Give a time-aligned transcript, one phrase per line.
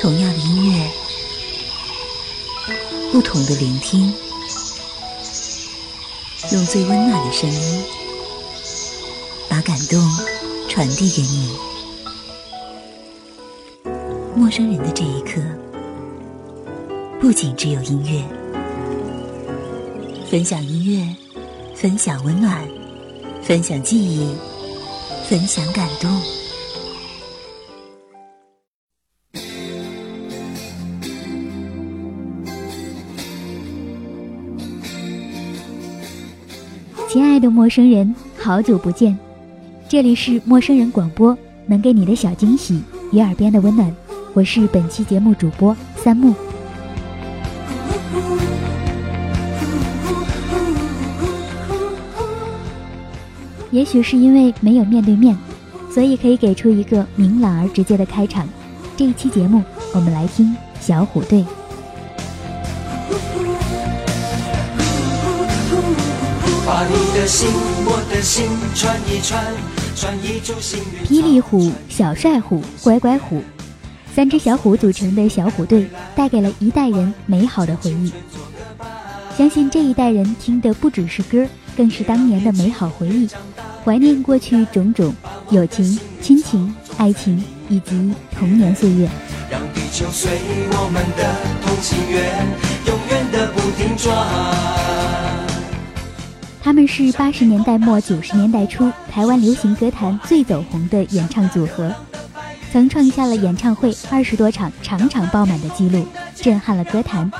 [0.00, 0.90] 同样的音乐，
[3.12, 4.12] 不同的聆听，
[6.52, 7.84] 用最温暖的声音，
[9.48, 10.00] 把感动
[10.68, 11.56] 传递给你。
[14.34, 15.40] 陌生人的这一刻，
[17.20, 18.24] 不仅只有音乐，
[20.30, 21.16] 分享音乐，
[21.74, 22.66] 分享温暖，
[23.42, 24.34] 分享记忆，
[25.28, 26.08] 分享感动。
[37.18, 39.18] 亲爱的陌生人，好久不见！
[39.88, 41.36] 这里是陌生人广播，
[41.66, 43.92] 能给你的小惊喜与耳边的温暖。
[44.34, 46.32] 我是本期节目主播三木。
[53.72, 55.36] 也许是因为没有面对面，
[55.90, 58.48] 所以可以给出一个明朗而直接的开场。
[58.96, 59.60] 这一期节目，
[59.92, 61.44] 我们来听小虎队。
[67.28, 67.46] 心，
[67.84, 69.44] 我的心串一串，
[69.94, 71.06] 串一株幸运。
[71.06, 73.42] 霹雳虎、小帅虎、乖乖虎，
[74.16, 78.10] 三只小虎组成的小虎队，带给了一代人美好的回忆。
[79.36, 83.28] 相信这一代人听的不只是歌，更是当年的美好回忆，
[83.84, 85.14] 怀念过去种种
[85.50, 89.06] 友情、亲情、爱情以及童年岁月。
[89.50, 90.30] 让地球随
[90.70, 92.46] 我们的同心圆，
[92.86, 95.37] 永远的不停转。
[96.68, 101.90] 他们是八十年代末九十年代初台湾流行歌坛最走红的演唱组合，
[102.70, 107.32] 曾创下了演唱会二十多场场场爆满的记录，震撼了歌坛，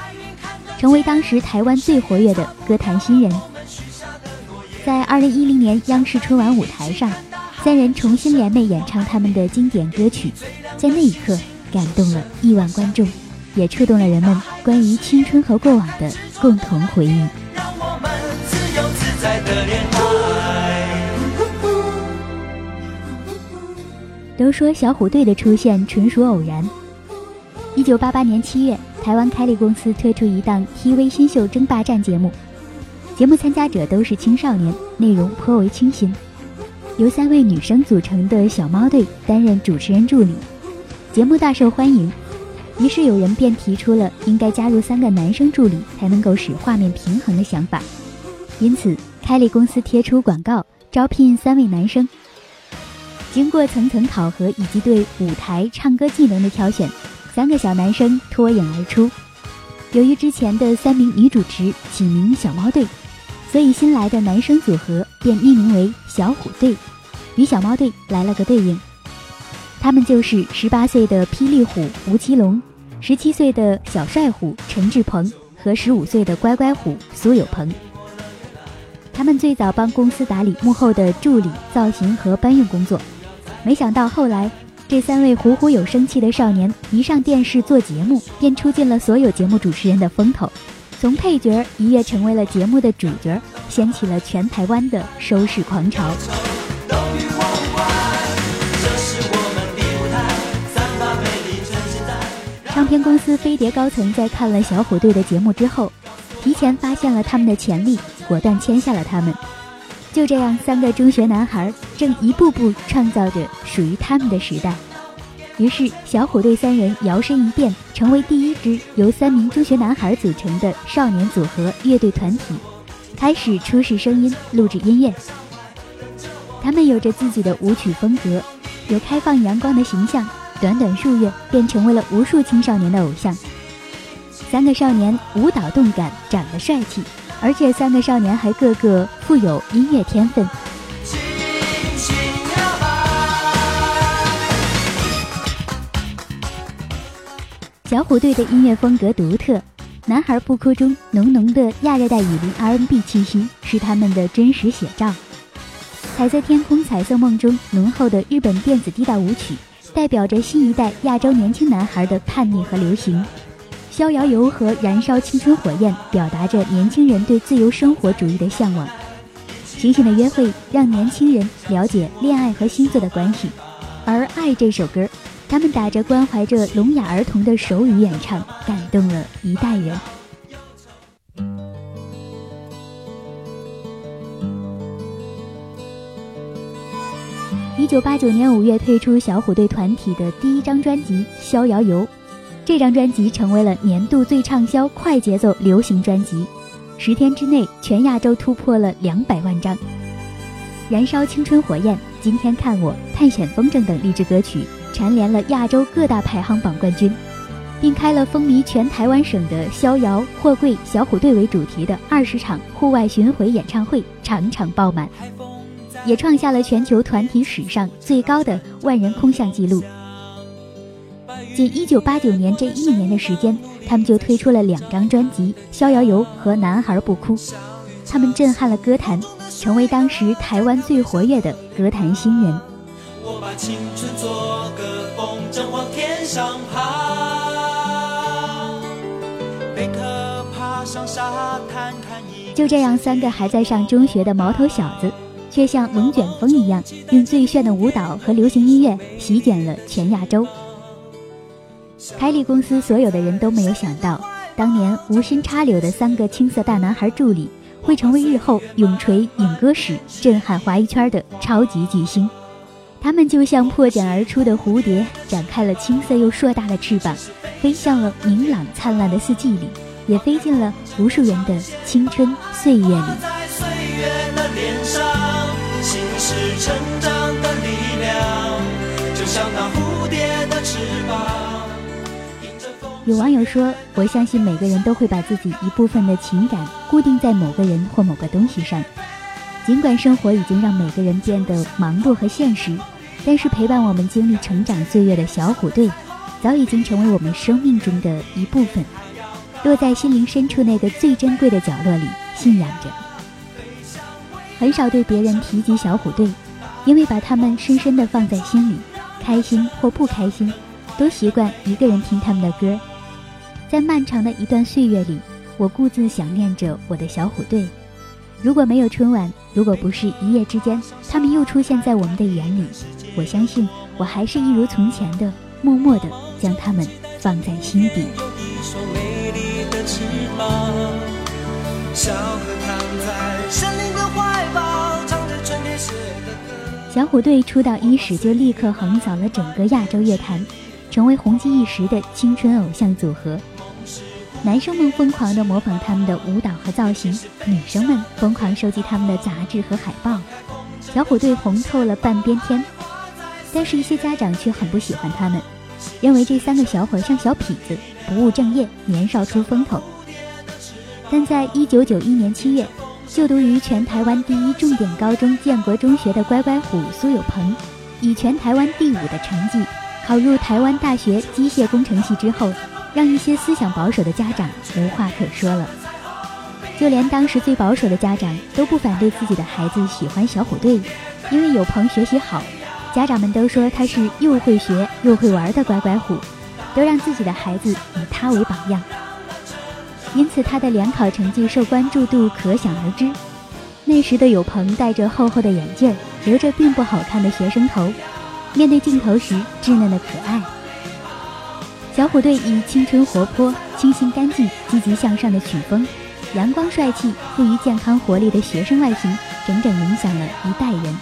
[0.79, 3.31] 成为当时台湾最活跃的歌坛新人。
[4.87, 7.13] 在二零一零年央视春晚舞台上，
[7.63, 10.33] 三人重新联袂演唱他们的经典歌曲，
[10.79, 11.39] 在那一刻
[11.71, 13.07] 感动了亿万观众，
[13.55, 17.23] 也触动了人们关于青春和过往的共同回忆。
[19.45, 19.99] 的恋爱。
[24.37, 26.69] 都说小虎队的出现纯属偶然。
[27.75, 32.31] 一九八八年七月，台湾开立公司推出一档 TV 新秀争霸战节目，
[33.17, 36.13] 节目参加者都是青少年，内容颇为清新。
[36.99, 40.35] 由三位女生组成的小猫队担任主持人助理，
[41.13, 42.13] 节目大受欢迎，
[42.81, 47.81] 于是有人便提出了应该加入三个男生助理才能够使画面平衡的想法，
[48.61, 48.97] 因此。
[49.29, 52.09] 凯立公司贴出广告，招聘三位男生。
[53.31, 56.89] 经过层层考核以及对舞台唱歌技能的挑选，
[57.35, 59.11] 三个小男生脱颖而出。
[59.93, 62.87] 由于之前的三名女主持起名“小猫队”，
[63.53, 66.75] 所以新来的男生组合便命名为“小虎队”，
[67.37, 68.81] 与小猫队来了个对应。
[69.79, 72.63] 他们就是十八岁的霹雳虎吴奇隆，
[73.03, 75.31] 十七岁的小帅虎陈志鹏
[75.63, 77.71] 和十五岁的乖乖虎苏有朋。
[79.19, 83.01] 他们最早帮公司打理幕后的助理、造型和搬运工作，
[83.65, 84.49] 没想到后来
[84.87, 90.49] 这三位虎虎有生气的少年一上电视做节目，便出尽了所有节目主持人的风头，
[91.01, 96.15] 从配角一跃成为了节目的主角，掀起了全台湾的收视狂潮。
[102.67, 105.91] 唱片公司飞碟高层在看了小虎队的节目之后，
[106.41, 107.99] 提前发现了他们的潜力。
[108.29, 109.35] 果断签下了他们，
[110.13, 114.73] 就这样，三个中学男孩正一步步创造着属于他们的时代。
[115.57, 122.55] 于是，小虎队三人摇身一变，成为第一支由三名中学男孩组成的少年组合乐队团体，
[123.17, 125.13] 开始出示声音、录制音乐。
[126.63, 128.41] 他们有着自己的舞曲风格，
[128.89, 130.25] 有开放阳光的形象，
[130.61, 133.37] 短短数月便成为了无数青少年的偶像。
[134.51, 137.03] 三个少年舞蹈动感，长得帅气。
[137.41, 140.47] 而且三个少年还个个富有音乐天分。
[147.85, 149.59] 小虎队的音乐风格独特，
[150.05, 155.11] 男孩不哭中浓浓的亚热带雨林 R&B 气息是他们的真实写照。
[156.15, 159.55] 彩色天空、彩色梦中浓厚的日本电子地道舞曲，
[159.95, 163.25] 代表着新一代亚洲年轻男孩的叛逆和流行。
[163.99, 168.89] 逍遥游和燃烧青春火焰，表达着年轻人对自由生活主义的向往。
[169.67, 173.49] 醒醒的约会让年轻人了解恋爱和星座的关系，
[174.05, 175.09] 而《爱》这首歌，
[175.49, 179.99] 他们打着关怀着聋哑儿童的手语演唱，感动了一代人。
[187.77, 192.03] 一九八九年五月推出小虎队团体的第一张专辑《逍遥游》，
[192.69, 196.45] 这张专辑成为了年度最畅销快节奏流行专辑，
[196.99, 199.75] 十天之内全亚洲突破了两百万张。
[200.91, 207.11] 燃烧青春火焰，今天看我，探险风筝等励志歌曲蝉联了亚洲各大排行榜冠军，
[207.81, 215.09] 并开了风靡全台湾省的逍遥、货柜、小虎队为主题的二十场户外巡回演唱会，场场爆满，
[216.05, 219.83] 也创下了全球团体史上最高的万人空巷纪录。
[221.59, 227.37] 仅一九八九年这一年的时间，他们就推出了两张专辑《逍遥游》和《男孩不哭》，
[228.09, 229.21] 他们震撼了歌坛。
[229.59, 232.61] 成为当时台湾最活跃的歌坛新人。
[242.55, 245.11] 就这样，三个还在上中学的毛头小子，
[245.51, 250.47] 却像龙卷风一样，用最炫的舞蹈和流行音乐席卷了全亚洲。
[252.19, 254.21] 凯利公司所有的人都没有想到，
[254.57, 257.51] 当年无心插柳的三个青涩大男孩助理。
[257.81, 262.29] 会成为日后永垂影歌史、震撼华语圈的超级巨星。
[263.01, 267.17] 他们就像破茧而出的蝴蝶，展开了青涩又硕大的翅膀，
[267.63, 269.71] 飞向了明朗灿烂的四季里，
[270.07, 273.03] 也飞进了无数人的青春岁月里。
[283.09, 288.85] 有网友说：“我相信每个人都会把自己一部分的情感固定在某个人或某个东西上。
[289.67, 292.77] 尽管生活已经让每个人变得忙碌和现实，
[293.25, 295.91] 但是陪伴我们经历成长岁月的小虎队，
[296.43, 298.85] 早已经成为我们生命中的一部分，
[299.65, 302.05] 落在心灵深处那个最珍贵的角落里，
[302.37, 302.91] 信仰着。
[304.59, 306.31] 很少对别人提及小虎队，
[306.85, 308.77] 因为把他们深深地放在心里，
[309.25, 310.53] 开心或不开心，
[310.99, 312.79] 都习惯一个人听他们的歌。”
[313.71, 315.19] 在漫长的一段岁月里，
[315.59, 317.67] 我故自想念着我的小虎队。
[318.41, 320.81] 如果没有春晚，如果不是一夜之间
[321.11, 322.65] 他们又出现在我们的眼里，
[323.15, 323.69] 我相信
[323.99, 325.31] 我还是一如从前的，
[325.61, 326.09] 默默地
[326.41, 326.87] 将他们
[327.19, 328.07] 放在心底。
[336.91, 340.45] 小虎队出道伊始就立刻横扫了整个亚洲乐坛，
[340.91, 343.39] 成为红极一时的青春偶像组合。
[344.45, 347.13] 男生们疯狂地模仿他们的舞蹈和造型，
[347.45, 350.19] 女生们疯狂收集他们的杂志和海报。
[350.81, 352.65] 小虎队红透了半边天，
[353.53, 355.41] 但是，一些家长却很不喜欢他们，
[356.01, 357.77] 认为这三个小伙像小痞子，
[358.07, 359.83] 不务正业，年少出风头。
[361.11, 362.67] 但在一九九一年七月，
[363.09, 367.55] 就读于全台湾第一重点高中建国中学的乖乖虎苏有朋，
[368.01, 369.63] 以全台湾第五的成绩
[370.07, 372.51] 考入台湾大学机械工程系之后。
[372.95, 375.69] 让一些思想保守的家长无话可说了，
[376.79, 380.81] 就连当时最保守的家长都不反对自己的孩子喜欢小虎队，
[381.31, 382.43] 因为有朋学习好，
[382.95, 386.17] 家长们都说他是又会学又会玩的乖乖虎，
[386.75, 388.83] 都让自己的孩子以他为榜样。
[390.15, 393.09] 因此，他的联考成绩受关注度可想而知。
[393.85, 395.95] 那时的有朋戴着厚厚的眼镜，
[396.25, 397.93] 留着并不好看的学生头，
[398.55, 400.41] 面对镜头时稚嫩的可爱。
[401.99, 405.85] 小虎队以青春活泼、清新干净、积极向上的曲风，
[406.33, 410.97] 阳光帅气、富于健康活力的学生外形，整整影响了一代人。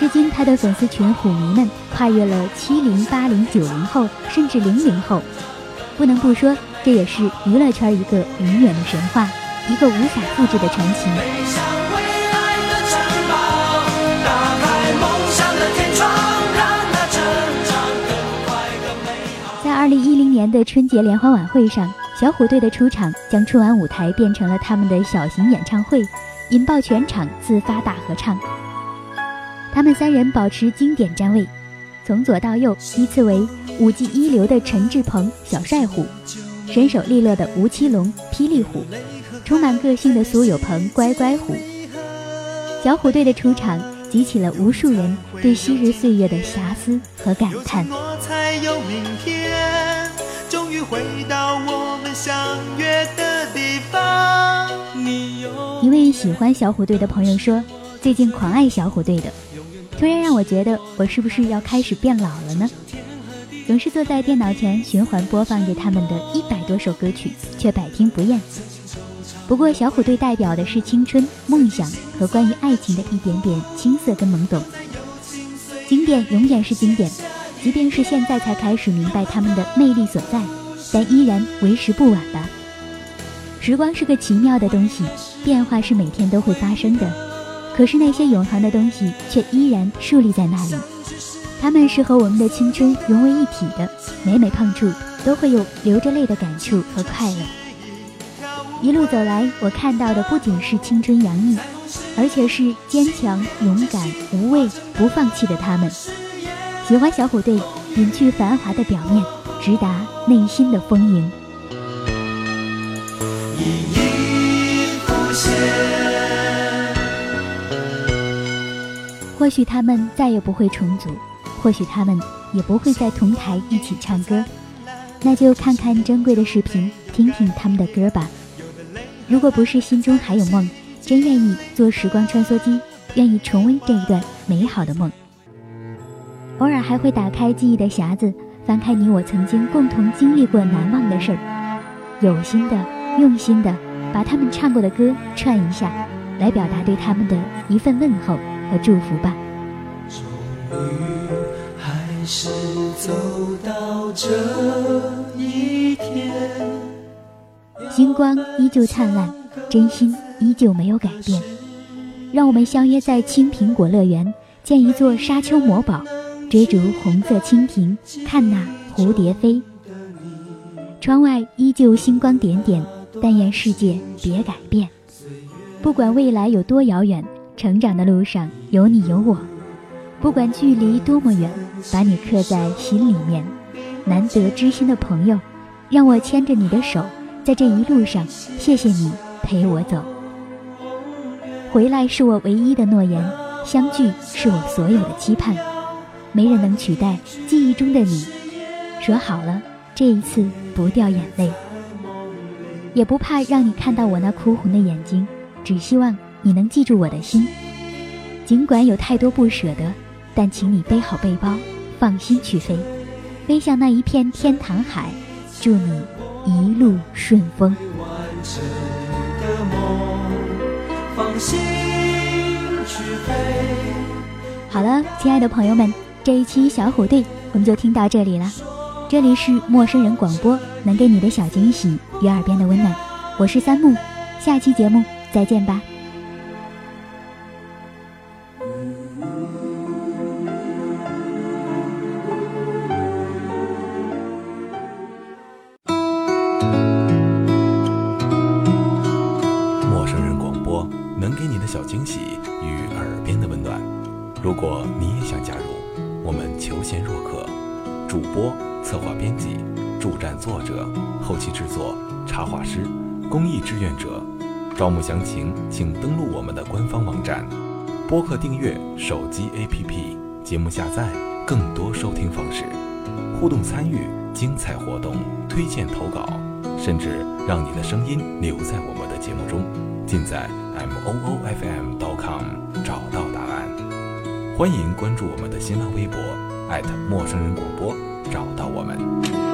[0.00, 5.22] 至今，他的粉丝群虎迷们跨越了七零、八零、九零后，甚至零零后。
[5.96, 9.30] 不能不说，这也是娱乐圈一个永远的神话，
[9.68, 11.81] 一个无法复制的传奇。
[19.82, 26.00] 二零一零年的春节联欢晚会上，小虎队的出场将春晚舞台变成了他们的小型演唱会，
[26.50, 28.38] 引爆全场自发大合唱。
[29.74, 31.44] 他们三人保持经典站位，
[32.04, 33.44] 从左到右依次为
[33.80, 36.06] 舞技一流的陈志朋小帅虎，
[36.68, 38.84] 身手利落的吴奇隆霹雳虎，
[39.44, 41.56] 充满个性的苏有朋乖乖虎。
[42.84, 47.84] 小虎队的出场激起了无数人对昔日岁月的遐思和感叹。
[48.62, 49.41] 终于
[50.82, 54.70] 回到我们相约的地方。
[55.82, 57.62] 一位喜欢小虎队的朋友说
[58.00, 59.32] ：“最近狂爱小虎队的，
[59.98, 62.70] 突然让我觉得我是不是要开始变老了呢？
[63.66, 68.40] 总是坐在电脑前循环播放着他们的一百多首歌曲，却百听不厌。
[69.48, 74.62] 不过小虎队代表的是青春、梦想和关于爱情的一点点青涩跟懵懂。
[75.88, 77.10] 经典永远是经典，
[77.62, 80.40] 即便是现在才开始明白他们的魅力所在，
[80.92, 82.48] 但依然为时不晚吧。
[83.60, 85.04] 时光是个奇妙的东西，
[85.44, 87.10] 变化是每天都会发生的，
[87.76, 90.74] 可是那些永恒的东西却依然竖立在那里。
[91.60, 93.88] 他们是和我们的青春融为一体的，
[94.24, 94.92] 每每碰触
[95.24, 97.36] 都会有流着泪的感触和快乐。
[98.82, 101.56] 一路走来，我看到的不仅是青春洋溢，
[102.18, 105.88] 而且是坚强、勇敢、无畏、不放弃的他们。
[106.88, 107.60] 喜欢小虎队，
[107.94, 109.24] 隐去繁华的表面，
[109.62, 111.30] 直达内心的丰盈。
[119.38, 121.10] 或许他们再也不会重组，
[121.60, 122.18] 或许他们
[122.52, 124.44] 也不会在同台一起唱歌，
[125.22, 128.28] 那就看看珍贵的视频，听听他们的歌吧。
[129.26, 132.78] 如果不是心中还有梦，真愿意做时光穿梭机，
[133.14, 135.10] 愿意重温这一段美好的梦。
[136.58, 138.32] 偶尔还会打开记忆的匣子，
[138.64, 141.80] 翻开你我曾经共同经历过难忘的事儿，
[142.20, 142.76] 有心的、
[143.18, 143.74] 用心的
[144.12, 145.90] 把他们唱过的歌串一下，
[146.38, 147.36] 来表达对他们的
[147.68, 148.36] 一份问候
[148.70, 149.34] 和祝福吧。
[150.08, 151.28] 终于
[151.76, 152.48] 还是
[152.98, 153.12] 走
[153.64, 154.28] 到这
[155.36, 156.32] 一天。
[157.90, 159.28] 星光依旧灿烂，
[159.68, 161.42] 真心依旧没有改变。
[162.32, 166.00] 让我们相约在青苹果乐园，建一座沙丘魔堡，
[166.52, 168.62] 追逐红色蜻蜓，看那
[168.94, 169.62] 蝴蝶飞。
[171.00, 172.84] 窗外依旧星光点点，
[173.22, 174.86] 但愿世界别改变。
[175.80, 177.24] 不管未来有多遥远，
[177.56, 179.38] 成长的路上有你有我。
[180.20, 181.50] 不管距离多么远，
[181.90, 183.42] 把你刻在心里面。
[184.04, 185.40] 难得知心的朋友，
[185.88, 187.02] 让我牵着你的手。
[187.42, 189.10] 在这一路上，谢谢你
[189.42, 190.04] 陪我走。
[191.70, 193.24] 回来是我唯一的诺言，
[193.64, 195.56] 相聚是我所有的期盼。
[196.32, 198.26] 没人能取代记忆中的你。
[199.00, 199.62] 说好了，
[199.94, 201.50] 这一次不掉眼泪，
[202.94, 205.26] 也不怕让你看到我那哭红的眼睛。
[205.64, 207.46] 只希望你能记住我的心。
[208.44, 209.92] 尽管有太多不舍得，
[210.34, 211.54] 但请你背好背包，
[211.98, 212.76] 放心去飞，
[213.46, 215.08] 飞向那一片天堂海。
[215.60, 216.02] 祝你。
[216.44, 217.72] 一路顺风。
[224.68, 228.48] 好了，亲爱的朋友们，这一期小虎队我们就听到这里了。
[229.08, 232.94] 这里是陌生人广播，能给你的小惊喜与耳边的温暖。
[233.38, 233.94] 我是三木，
[234.38, 235.02] 下期节目
[235.32, 235.80] 再见吧。
[254.44, 255.61] 如果你也想加入，我们求贤若渴，主
[258.32, 259.56] 播、策划、编辑、
[260.00, 260.88] 助战作者、
[261.22, 261.94] 后期制作、
[262.26, 262.86] 插画师、
[263.30, 264.22] 公益志愿者，
[264.76, 267.46] 招募详情请登录我们的官方网站。
[268.08, 271.08] 播客订阅、手机 APP、节目下载、
[271.46, 272.64] 更多收听方式、
[273.38, 275.16] 互动参与、精彩活动、
[275.48, 276.26] 推荐投稿，
[276.78, 279.64] 甚至让你的声音留在我们的节目中，
[280.06, 282.42] 尽在 moofm.com
[282.84, 283.68] 找到答案。
[284.58, 286.18] 欢迎关注我们的新浪微博，
[287.08, 287.94] 陌生人广播，
[288.32, 289.51] 找到我们。